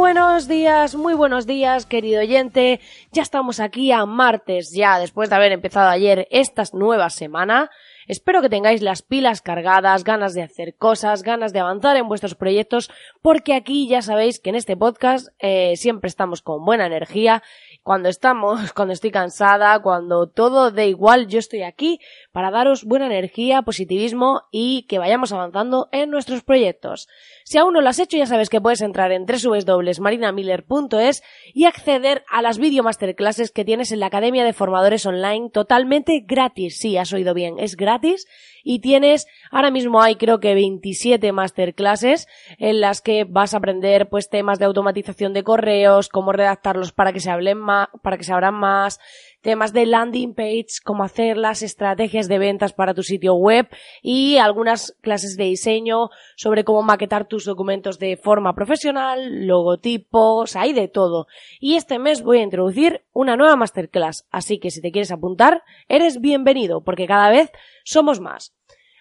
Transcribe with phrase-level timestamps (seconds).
[0.00, 2.80] Buenos días, muy buenos días, querido oyente.
[3.12, 7.70] Ya estamos aquí a martes, ya después de haber empezado ayer esta nueva semana.
[8.10, 12.34] Espero que tengáis las pilas cargadas, ganas de hacer cosas, ganas de avanzar en vuestros
[12.34, 12.90] proyectos,
[13.22, 17.44] porque aquí ya sabéis que en este podcast eh, siempre estamos con buena energía.
[17.84, 22.00] Cuando estamos, cuando estoy cansada, cuando todo da igual, yo estoy aquí
[22.32, 27.06] para daros buena energía, positivismo y que vayamos avanzando en nuestros proyectos.
[27.44, 31.22] Si aún no lo has hecho, ya sabes que puedes entrar en www.marinamiller.es
[31.54, 36.24] y acceder a las video masterclasses que tienes en la Academia de Formadores Online totalmente
[36.26, 36.76] gratis.
[36.78, 37.99] Sí, has oído bien, es gratis
[38.62, 44.08] y tienes, ahora mismo hay creo que 27 masterclasses en las que vas a aprender
[44.08, 48.24] pues temas de automatización de correos, cómo redactarlos para que se hablen más, para que
[48.24, 48.98] se abran más,
[49.40, 53.68] temas de landing page, cómo hacer las estrategias de ventas para tu sitio web
[54.02, 60.72] y algunas clases de diseño sobre cómo maquetar tus documentos de forma profesional, logotipos, hay
[60.72, 61.26] de todo.
[61.58, 65.62] Y este mes voy a introducir una nueva masterclass, así que si te quieres apuntar,
[65.88, 67.50] eres bienvenido porque cada vez
[67.84, 68.54] somos más.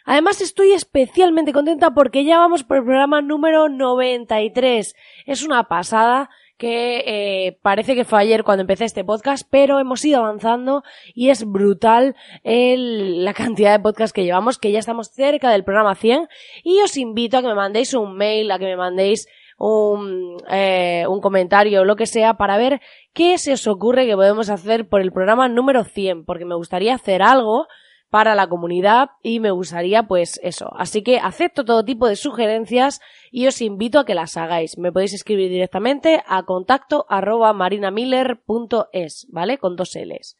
[0.05, 4.95] Además estoy especialmente contenta porque ya vamos por el programa número 93.
[5.27, 10.03] Es una pasada que eh, parece que fue ayer cuando empecé este podcast, pero hemos
[10.03, 10.83] ido avanzando
[11.15, 15.63] y es brutal el, la cantidad de podcasts que llevamos, que ya estamos cerca del
[15.63, 16.27] programa 100
[16.63, 19.25] y os invito a que me mandéis un mail, a que me mandéis
[19.57, 22.81] un, eh, un comentario o lo que sea para ver
[23.13, 26.93] qué se os ocurre que podemos hacer por el programa número 100, porque me gustaría
[26.93, 27.67] hacer algo
[28.09, 30.71] para la comunidad y me gustaría pues eso.
[30.77, 34.77] Así que acepto todo tipo de sugerencias y os invito a que las hagáis.
[34.77, 39.57] Me podéis escribir directamente a contacto arroba marinamiller.es, ¿vale?
[39.57, 40.37] Con dos L's.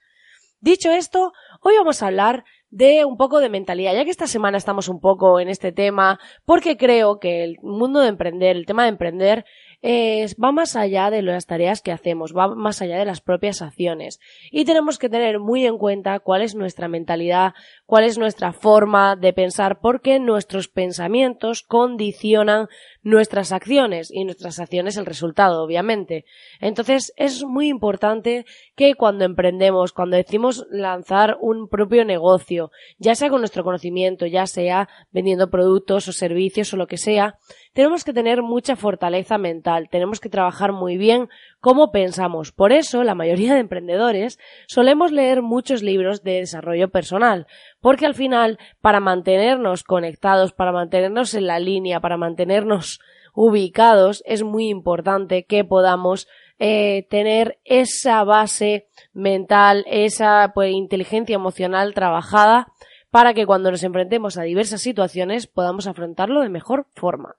[0.62, 1.31] Dicho esto,
[1.62, 5.00] hoy vamos a hablar de un poco de mentalidad, ya que esta semana estamos un
[5.00, 9.46] poco en este tema, porque creo que el mundo de emprender, el tema de emprender,
[9.84, 14.19] va más allá de las tareas que hacemos, va más allá de las propias acciones.
[14.51, 17.53] Y tenemos que tener muy en cuenta cuál es nuestra mentalidad,
[17.85, 22.67] cuál es nuestra forma de pensar, porque nuestros pensamientos condicionan
[23.02, 26.26] nuestras acciones y nuestras acciones el resultado, obviamente.
[26.60, 28.46] Entonces es muy importante
[28.76, 34.46] que cuando emprendemos, cuando decimos lanzar un propio negocio, ya sea con nuestro conocimiento, ya
[34.48, 37.36] sea vendiendo productos o servicios o lo que sea,
[37.74, 42.52] tenemos que tener mucha fortaleza mental, tenemos que trabajar muy bien cómo pensamos.
[42.52, 47.47] Por eso, la mayoría de emprendedores solemos leer muchos libros de desarrollo personal,
[47.81, 53.00] porque al final, para mantenernos conectados, para mantenernos en la línea, para mantenernos
[53.34, 56.28] ubicados, es muy importante que podamos
[56.58, 62.68] eh, tener esa base mental, esa pues, inteligencia emocional trabajada
[63.12, 67.36] para que cuando nos enfrentemos a diversas situaciones podamos afrontarlo de mejor forma.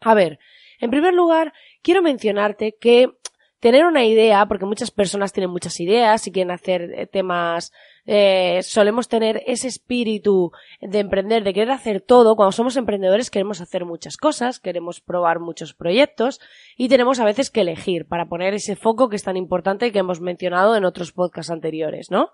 [0.00, 0.38] A ver,
[0.80, 1.52] en primer lugar,
[1.82, 3.12] quiero mencionarte que
[3.60, 7.72] tener una idea, porque muchas personas tienen muchas ideas y quieren hacer eh, temas,
[8.06, 12.36] eh, solemos tener ese espíritu de emprender, de querer hacer todo.
[12.36, 16.40] Cuando somos emprendedores queremos hacer muchas cosas, queremos probar muchos proyectos
[16.76, 19.98] y tenemos a veces que elegir para poner ese foco que es tan importante que
[19.98, 22.30] hemos mencionado en otros podcasts anteriores, ¿no?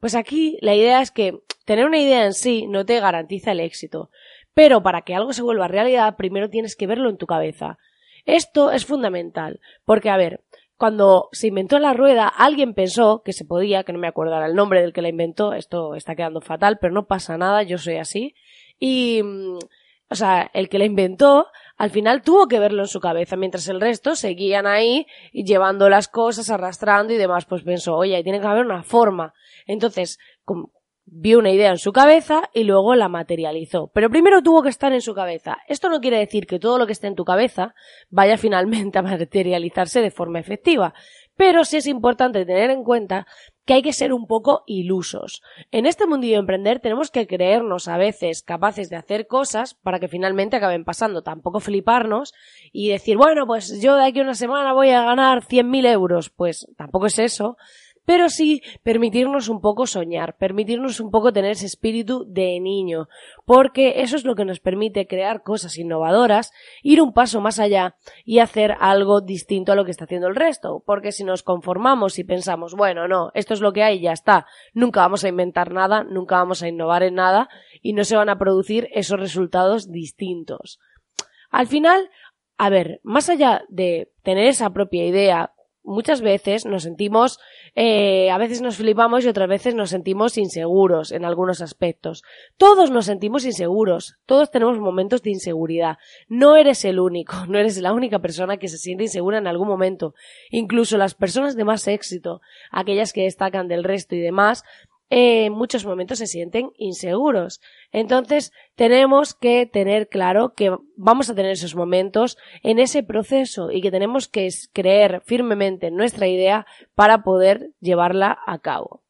[0.00, 3.60] Pues aquí la idea es que tener una idea en sí no te garantiza el
[3.60, 4.10] éxito.
[4.54, 7.78] Pero para que algo se vuelva realidad, primero tienes que verlo en tu cabeza.
[8.24, 10.42] Esto es fundamental, porque a ver,
[10.78, 14.54] cuando se inventó la rueda, alguien pensó que se podía, que no me acuerdo el
[14.54, 17.96] nombre del que la inventó, esto está quedando fatal, pero no pasa nada, yo soy
[17.96, 18.36] así.
[18.78, 19.58] Y, mm,
[20.08, 23.66] o sea, el que la inventó, al final tuvo que verlo en su cabeza, mientras
[23.68, 28.46] el resto seguían ahí llevando las cosas, arrastrando y demás, pues pensó, oye, tiene que
[28.46, 29.34] haber una forma.
[29.66, 30.18] Entonces,
[31.10, 33.90] vio una idea en su cabeza y luego la materializó.
[33.94, 35.58] Pero primero tuvo que estar en su cabeza.
[35.68, 37.74] Esto no quiere decir que todo lo que esté en tu cabeza
[38.10, 40.94] vaya finalmente a materializarse de forma efectiva.
[41.36, 43.26] Pero sí es importante tener en cuenta
[43.64, 45.42] que hay que ser un poco ilusos.
[45.70, 50.00] En este mundillo de emprender tenemos que creernos a veces capaces de hacer cosas para
[50.00, 51.22] que finalmente acaben pasando.
[51.22, 52.32] Tampoco fliparnos
[52.72, 56.30] y decir, bueno, pues yo de aquí a una semana voy a ganar 100.000 euros.
[56.30, 57.56] Pues tampoco es eso
[58.08, 63.06] pero sí permitirnos un poco soñar, permitirnos un poco tener ese espíritu de niño,
[63.44, 66.50] porque eso es lo que nos permite crear cosas innovadoras,
[66.82, 70.36] ir un paso más allá y hacer algo distinto a lo que está haciendo el
[70.36, 74.12] resto, porque si nos conformamos y pensamos, bueno, no, esto es lo que hay ya
[74.12, 77.50] está, nunca vamos a inventar nada, nunca vamos a innovar en nada
[77.82, 80.80] y no se van a producir esos resultados distintos.
[81.50, 82.08] Al final,
[82.56, 85.52] a ver, más allá de tener esa propia idea,
[85.88, 87.40] muchas veces nos sentimos,
[87.74, 92.22] eh, a veces nos flipamos y otras veces nos sentimos inseguros en algunos aspectos.
[92.56, 95.96] Todos nos sentimos inseguros, todos tenemos momentos de inseguridad.
[96.28, 99.66] No eres el único, no eres la única persona que se siente insegura en algún
[99.66, 100.14] momento.
[100.50, 104.64] Incluso las personas de más éxito, aquellas que destacan del resto y demás,
[105.10, 107.60] en muchos momentos se sienten inseguros.
[107.92, 113.80] Entonces, tenemos que tener claro que vamos a tener esos momentos en ese proceso y
[113.80, 119.02] que tenemos que creer firmemente en nuestra idea para poder llevarla a cabo.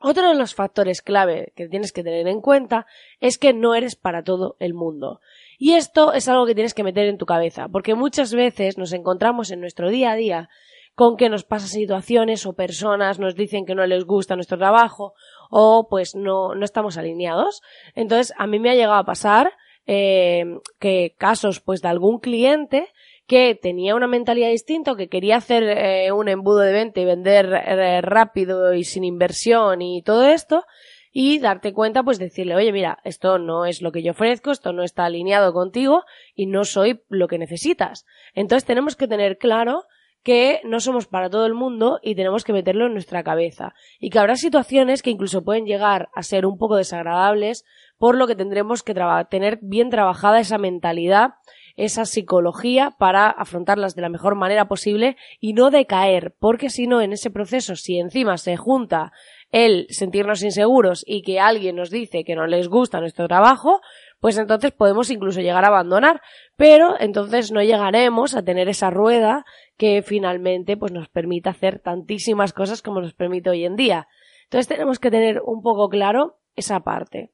[0.00, 2.86] Otro de los factores clave que tienes que tener en cuenta
[3.18, 5.20] es que no eres para todo el mundo.
[5.58, 8.92] Y esto es algo que tienes que meter en tu cabeza, porque muchas veces nos
[8.92, 10.50] encontramos en nuestro día a día
[10.98, 15.14] con que nos pasan situaciones o personas nos dicen que no les gusta nuestro trabajo
[15.48, 17.62] o pues no, no estamos alineados.
[17.94, 19.52] Entonces, a mí me ha llegado a pasar
[19.86, 22.88] eh, que casos pues de algún cliente
[23.28, 27.46] que tenía una mentalidad distinta, que quería hacer eh, un embudo de venta y vender
[27.52, 30.64] eh, rápido y sin inversión y todo esto,
[31.12, 34.72] y darte cuenta, pues decirle, oye, mira, esto no es lo que yo ofrezco, esto
[34.72, 36.02] no está alineado contigo
[36.34, 38.04] y no soy lo que necesitas.
[38.34, 39.84] Entonces tenemos que tener claro
[40.22, 43.74] que no somos para todo el mundo y tenemos que meterlo en nuestra cabeza.
[43.98, 47.64] Y que habrá situaciones que incluso pueden llegar a ser un poco desagradables,
[47.98, 48.94] por lo que tendremos que
[49.28, 51.34] tener bien trabajada esa mentalidad,
[51.76, 57.00] esa psicología para afrontarlas de la mejor manera posible y no decaer, porque si no,
[57.00, 59.12] en ese proceso, si encima se junta
[59.50, 63.80] el sentirnos inseguros y que alguien nos dice que no les gusta nuestro trabajo,
[64.20, 66.20] pues entonces podemos incluso llegar a abandonar,
[66.56, 69.44] pero entonces no llegaremos a tener esa rueda
[69.76, 74.08] que finalmente pues nos permite hacer tantísimas cosas como nos permite hoy en día.
[74.44, 77.30] Entonces tenemos que tener un poco claro esa parte.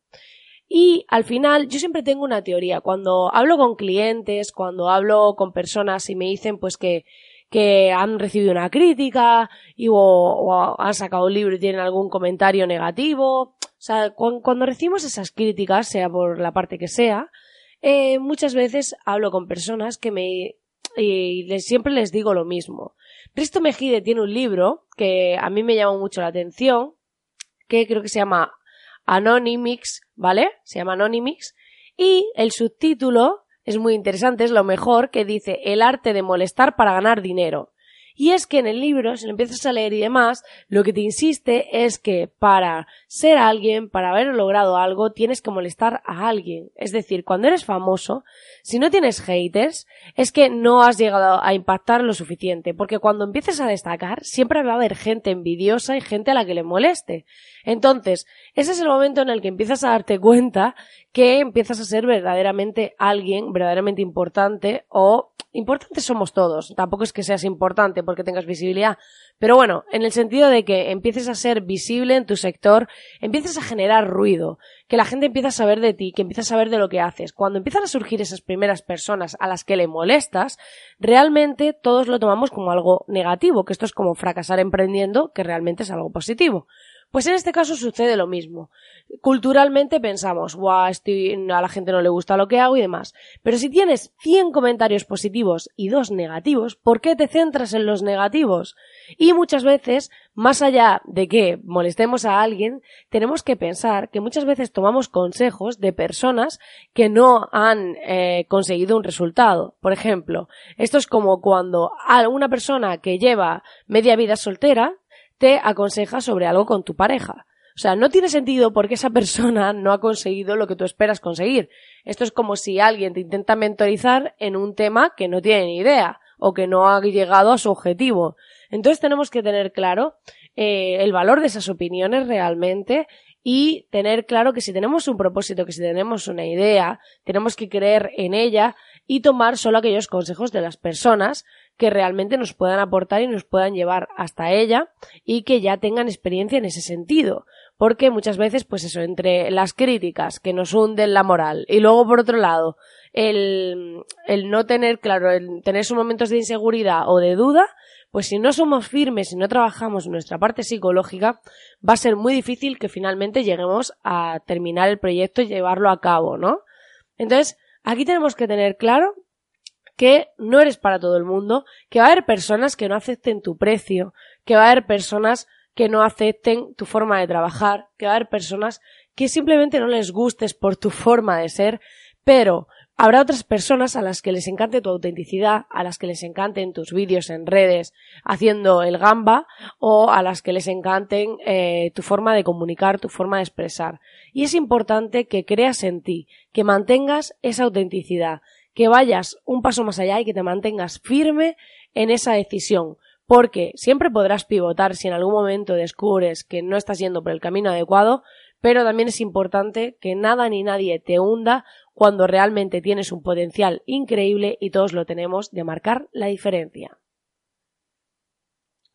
[0.68, 2.80] Y al final, yo siempre tengo una teoría.
[2.80, 7.04] Cuando hablo con clientes, cuando hablo con personas y me dicen pues que,
[7.50, 12.66] que han recibido una crítica y, o, han sacado un libro y tienen algún comentario
[12.66, 13.56] negativo.
[13.84, 17.30] Sea, cuando, recibimos esas críticas, sea por la parte que sea,
[17.82, 20.54] eh, muchas veces hablo con personas que me
[20.96, 22.94] y les, siempre les digo lo mismo.
[23.34, 26.94] Risto Mejide tiene un libro que a mí me llama mucho la atención,
[27.68, 28.52] que creo que se llama
[29.04, 30.48] Anonymix, ¿vale?
[30.62, 31.54] Se llama Anonymix,
[31.94, 36.74] y el subtítulo es muy interesante, es lo mejor, que dice el arte de molestar
[36.74, 37.73] para ganar dinero.
[38.14, 40.92] Y es que en el libro, si lo empiezas a leer y demás, lo que
[40.92, 46.28] te insiste es que para ser alguien, para haber logrado algo, tienes que molestar a
[46.28, 46.70] alguien.
[46.76, 48.24] Es decir, cuando eres famoso,
[48.62, 53.24] si no tienes haters, es que no has llegado a impactar lo suficiente, porque cuando
[53.24, 56.62] empieces a destacar, siempre va a haber gente envidiosa y gente a la que le
[56.62, 57.26] moleste.
[57.64, 60.76] Entonces, ese es el momento en el que empiezas a darte cuenta
[61.12, 66.74] que empiezas a ser verdaderamente alguien, verdaderamente importante o importantes somos todos.
[66.76, 68.98] Tampoco es que seas importante porque tengas visibilidad,
[69.38, 72.88] pero bueno, en el sentido de que empieces a ser visible en tu sector,
[73.20, 74.58] empieces a generar ruido,
[74.88, 77.00] que la gente empieza a saber de ti, que empieza a saber de lo que
[77.00, 77.32] haces.
[77.32, 80.58] Cuando empiezan a surgir esas primeras personas a las que le molestas,
[80.98, 85.82] realmente todos lo tomamos como algo negativo, que esto es como fracasar emprendiendo, que realmente
[85.82, 86.66] es algo positivo.
[87.14, 88.70] Pues en este caso sucede lo mismo.
[89.20, 93.14] Culturalmente pensamos, guau, a la gente no le gusta lo que hago y demás.
[93.44, 98.02] Pero si tienes 100 comentarios positivos y dos negativos, ¿por qué te centras en los
[98.02, 98.74] negativos?
[99.16, 104.44] Y muchas veces, más allá de que molestemos a alguien, tenemos que pensar que muchas
[104.44, 106.58] veces tomamos consejos de personas
[106.94, 109.76] que no han eh, conseguido un resultado.
[109.80, 114.96] Por ejemplo, esto es como cuando a una persona que lleva media vida soltera
[115.38, 117.46] te aconseja sobre algo con tu pareja.
[117.76, 121.20] O sea, no tiene sentido porque esa persona no ha conseguido lo que tú esperas
[121.20, 121.70] conseguir.
[122.04, 125.78] Esto es como si alguien te intenta mentorizar en un tema que no tiene ni
[125.78, 128.36] idea o que no ha llegado a su objetivo.
[128.70, 130.16] Entonces tenemos que tener claro
[130.56, 133.08] eh, el valor de esas opiniones realmente
[133.46, 137.68] y tener claro que si tenemos un propósito, que si tenemos una idea, tenemos que
[137.68, 138.74] creer en ella
[139.06, 141.44] y tomar solo aquellos consejos de las personas
[141.76, 144.88] que realmente nos puedan aportar y nos puedan llevar hasta ella
[145.26, 147.44] y que ya tengan experiencia en ese sentido.
[147.76, 152.06] Porque muchas veces, pues eso, entre las críticas que nos hunden la moral y luego
[152.06, 152.76] por otro lado
[153.12, 157.66] el, el no tener claro, el tener esos momentos de inseguridad o de duda,
[158.14, 161.40] pues si no somos firmes y no trabajamos nuestra parte psicológica,
[161.82, 166.00] va a ser muy difícil que finalmente lleguemos a terminar el proyecto y llevarlo a
[166.00, 166.60] cabo, ¿no?
[167.18, 169.16] Entonces, aquí tenemos que tener claro
[169.96, 173.42] que no eres para todo el mundo, que va a haber personas que no acepten
[173.42, 178.06] tu precio, que va a haber personas que no acepten tu forma de trabajar, que
[178.06, 178.80] va a haber personas
[179.16, 181.80] que simplemente no les gustes por tu forma de ser,
[182.22, 186.22] pero habrá otras personas a las que les encante tu autenticidad, a las que les
[186.22, 187.92] encanten tus vídeos en redes
[188.24, 189.46] haciendo el gamba
[189.78, 194.00] o a las que les encanten eh, tu forma de comunicar, tu forma de expresar.
[194.32, 198.42] Y es importante que creas en ti, que mantengas esa autenticidad,
[198.74, 201.56] que vayas un paso más allá y que te mantengas firme
[201.94, 202.96] en esa decisión.
[203.26, 207.40] Porque siempre podrás pivotar si en algún momento descubres que no estás yendo por el
[207.40, 208.22] camino adecuado,
[208.64, 213.82] pero también es importante que nada ni nadie te hunda cuando realmente tienes un potencial
[213.86, 216.98] increíble y todos lo tenemos de marcar la diferencia.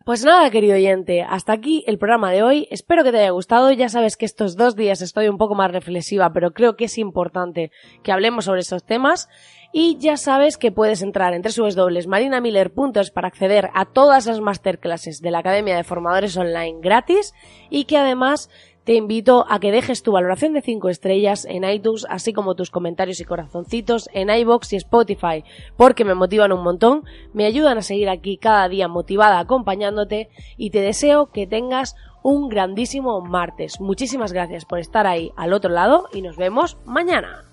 [0.05, 2.67] Pues nada, querido oyente, hasta aquí el programa de hoy.
[2.71, 3.71] Espero que te haya gustado.
[3.71, 6.97] Ya sabes que estos dos días estoy un poco más reflexiva, pero creo que es
[6.97, 9.29] importante que hablemos sobre estos temas.
[9.71, 15.29] Y ya sabes que puedes entrar en www.marinamiller.es para acceder a todas las masterclasses de
[15.29, 17.35] la Academia de Formadores Online gratis
[17.69, 18.49] y que además
[18.89, 22.71] te invito a que dejes tu valoración de 5 estrellas en iTunes, así como tus
[22.71, 25.43] comentarios y corazoncitos en iBox y Spotify,
[25.77, 30.71] porque me motivan un montón, me ayudan a seguir aquí cada día motivada acompañándote y
[30.71, 33.79] te deseo que tengas un grandísimo martes.
[33.79, 37.48] Muchísimas gracias por estar ahí al otro lado y nos vemos mañana.